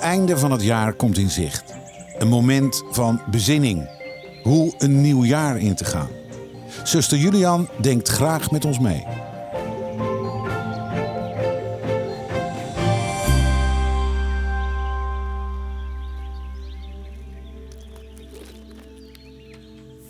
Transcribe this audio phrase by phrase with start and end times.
[0.00, 1.74] Einde van het jaar komt in zicht.
[2.18, 3.88] Een moment van bezinning.
[4.42, 6.08] Hoe een nieuw jaar in te gaan.
[6.84, 9.04] Zuster Julian denkt graag met ons mee.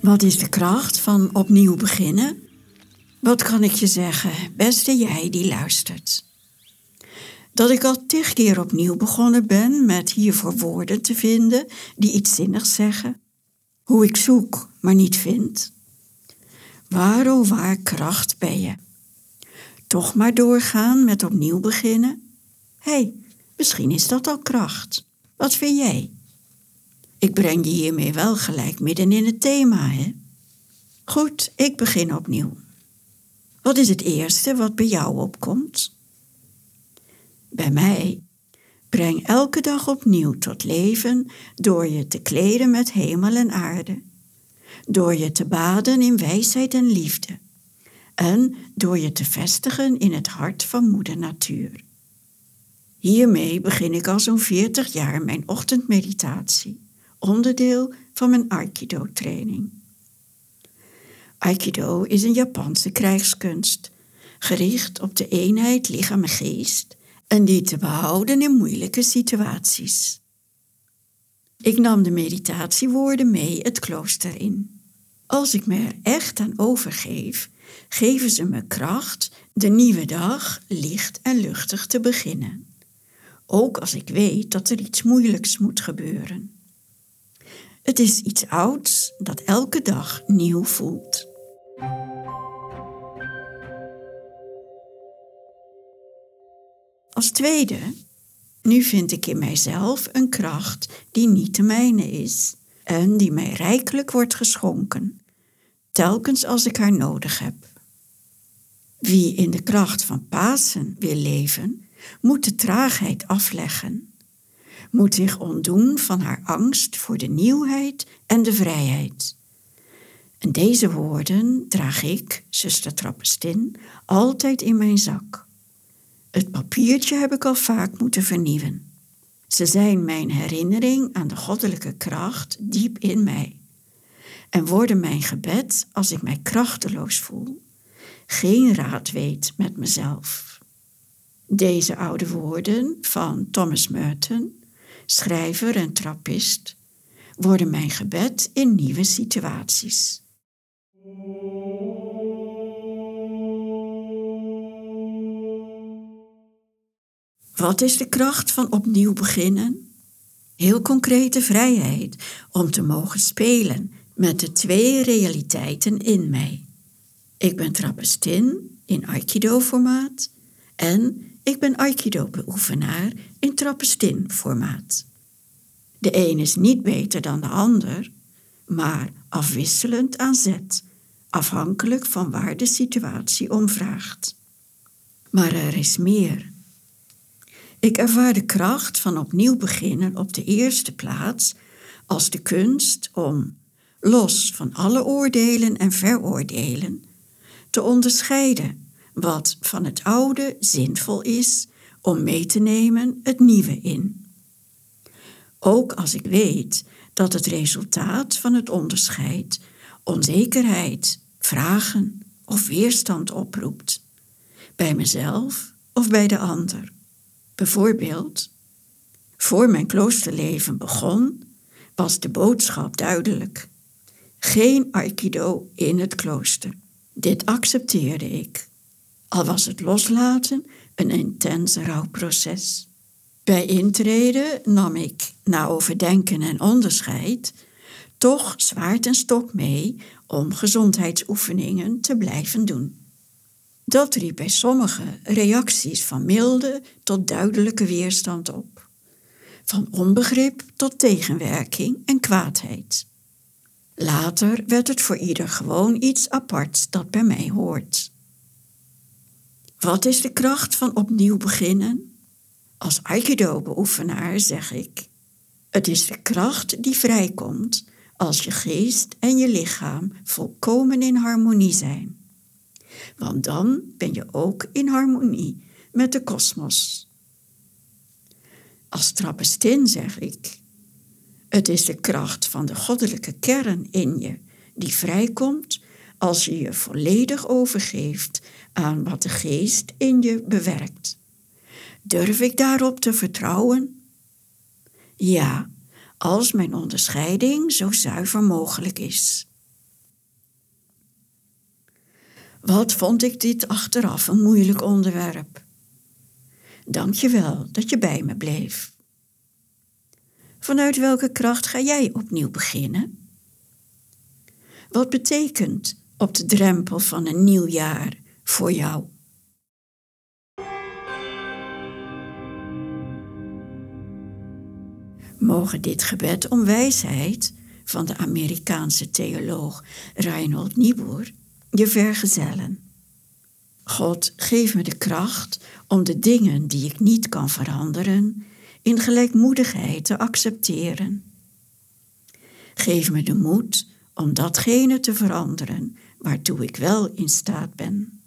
[0.00, 2.48] Wat is de kracht van opnieuw beginnen?
[3.20, 6.15] Wat kan ik je zeggen, beste jij die luistert?
[7.56, 12.34] Dat ik al tig keer opnieuw begonnen ben met hiervoor woorden te vinden die iets
[12.34, 13.20] zinnigs zeggen.
[13.82, 15.72] Hoe ik zoek, maar niet vind.
[16.88, 18.74] Waar oh waar kracht ben je?
[19.86, 22.32] Toch maar doorgaan met opnieuw beginnen?
[22.78, 23.14] Hé, hey,
[23.56, 25.04] misschien is dat al kracht.
[25.36, 26.10] Wat vind jij?
[27.18, 30.14] Ik breng je hiermee wel gelijk midden in het thema, hè?
[31.04, 32.56] Goed, ik begin opnieuw.
[33.62, 35.95] Wat is het eerste wat bij jou opkomt?
[37.56, 38.22] Bij mij
[38.88, 44.02] breng elke dag opnieuw tot leven door je te kleden met hemel en aarde,
[44.86, 47.38] door je te baden in wijsheid en liefde
[48.14, 51.80] en door je te vestigen in het hart van moeder natuur.
[52.98, 56.80] Hiermee begin ik al zo'n 40 jaar mijn ochtendmeditatie
[57.18, 59.70] onderdeel van mijn Aikido-training.
[61.38, 63.90] Aikido is een Japanse krijgskunst,
[64.38, 66.95] gericht op de eenheid lichaam en geest
[67.26, 70.20] en die te behouden in moeilijke situaties.
[71.58, 74.80] Ik nam de meditatiewoorden mee het klooster in.
[75.26, 77.50] Als ik me er echt aan overgeef,
[77.88, 82.66] geven ze me kracht de nieuwe dag licht en luchtig te beginnen.
[83.46, 86.50] Ook als ik weet dat er iets moeilijks moet gebeuren.
[87.82, 91.26] Het is iets ouds dat elke dag nieuw voelt.
[97.16, 97.78] Als tweede,
[98.62, 102.54] nu vind ik in mijzelf een kracht die niet de mijne is
[102.84, 105.20] en die mij rijkelijk wordt geschonken,
[105.92, 107.54] telkens als ik haar nodig heb.
[108.98, 111.88] Wie in de kracht van Pasen wil leven,
[112.20, 114.14] moet de traagheid afleggen
[114.90, 119.36] moet zich ontdoen van haar angst voor de nieuwheid en de vrijheid.
[120.38, 125.45] En deze woorden draag ik, zuster Trappestin, altijd in mijn zak.
[126.36, 128.92] Het papiertje heb ik al vaak moeten vernieuwen.
[129.46, 133.60] Ze zijn mijn herinnering aan de goddelijke kracht diep in mij
[134.50, 137.62] en worden mijn gebed als ik mij krachteloos voel,
[138.26, 140.58] geen raad weet met mezelf.
[141.46, 144.62] Deze oude woorden van Thomas Merton
[145.06, 146.76] schrijver en trappist,
[147.36, 150.22] worden mijn gebed in nieuwe situaties.
[157.56, 159.92] Wat is de kracht van opnieuw beginnen?
[160.56, 162.16] Heel concrete vrijheid
[162.50, 166.64] om te mogen spelen met de twee realiteiten in mij.
[167.36, 170.30] Ik ben trappistin in Aikido-formaat
[170.74, 175.06] en ik ben Aikido-beoefenaar in Trappistin-formaat.
[175.98, 178.10] De een is niet beter dan de ander,
[178.66, 180.82] maar afwisselend aan zet,
[181.30, 184.34] afhankelijk van waar de situatie om vraagt.
[185.30, 186.54] Maar er is meer.
[187.80, 191.54] Ik ervaar de kracht van opnieuw beginnen op de eerste plaats
[192.06, 193.56] als de kunst om,
[194.00, 197.04] los van alle oordelen en veroordelen,
[197.70, 201.68] te onderscheiden wat van het oude zinvol is
[202.00, 204.26] om mee te nemen het nieuwe in.
[205.58, 209.60] Ook als ik weet dat het resultaat van het onderscheid
[210.02, 214.02] onzekerheid, vragen of weerstand oproept,
[214.76, 216.92] bij mezelf of bij de ander.
[217.56, 218.50] Bijvoorbeeld,
[219.36, 221.44] voor mijn kloosterleven begon,
[221.94, 223.68] was de boodschap duidelijk.
[224.38, 226.74] Geen aikido in het klooster.
[227.12, 228.68] Dit accepteerde ik
[229.28, 232.88] al was het loslaten een intens rouwproces.
[233.44, 237.52] Bij intreden nam ik, na overdenken en onderscheid,
[238.18, 243.05] toch zwaard en stok mee om gezondheidsoefeningen te blijven doen.
[243.88, 248.88] Dat riep bij sommigen reacties van milde tot duidelijke weerstand op,
[249.64, 253.06] van onbegrip tot tegenwerking en kwaadheid.
[253.94, 258.12] Later werd het voor ieder gewoon iets aparts dat bij mij hoort.
[259.78, 262.16] Wat is de kracht van opnieuw beginnen?
[262.78, 265.08] Als Aikido-beoefenaar zeg ik:
[265.70, 267.84] het is de kracht die vrijkomt
[268.16, 272.25] als je geest en je lichaam volkomen in harmonie zijn.
[273.16, 277.08] Want dan ben je ook in harmonie met de kosmos.
[278.88, 280.60] Als trappestin zeg ik:
[281.48, 284.38] het is de kracht van de goddelijke kern in je
[284.74, 285.80] die vrijkomt
[286.18, 288.42] als je je volledig overgeeft
[288.72, 291.18] aan wat de geest in je bewerkt.
[292.02, 294.08] Durf ik daarop te vertrouwen?
[295.16, 295.70] Ja,
[296.18, 299.45] als mijn onderscheiding zo zuiver mogelijk is.
[302.66, 305.62] Wat vond ik dit achteraf een moeilijk onderwerp?
[306.86, 308.92] Dank je wel dat je bij me bleef.
[310.58, 313.28] Vanuit welke kracht ga jij opnieuw beginnen?
[314.88, 319.04] Wat betekent op de drempel van een nieuw jaar voor jou?
[325.38, 327.54] Mogen dit gebed om wijsheid
[327.84, 329.84] van de Amerikaanse theoloog
[330.14, 331.32] Reinhold Niebuhr
[331.70, 332.80] je vergezellen.
[333.84, 338.46] God, geef me de kracht om de dingen die ik niet kan veranderen
[338.82, 341.24] in gelijkmoedigheid te accepteren.
[342.74, 348.20] Geef me de moed om datgene te veranderen waartoe ik wel in staat ben.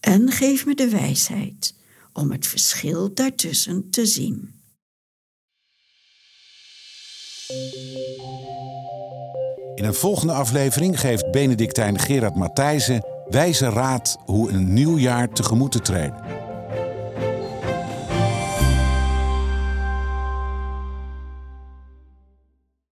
[0.00, 1.74] En geef me de wijsheid
[2.12, 4.54] om het verschil daartussen te zien.
[9.76, 15.72] In een volgende aflevering geeft Benedictijn Gerard Matthijssen wijze raad hoe een nieuw jaar tegemoet
[15.72, 16.45] te treden.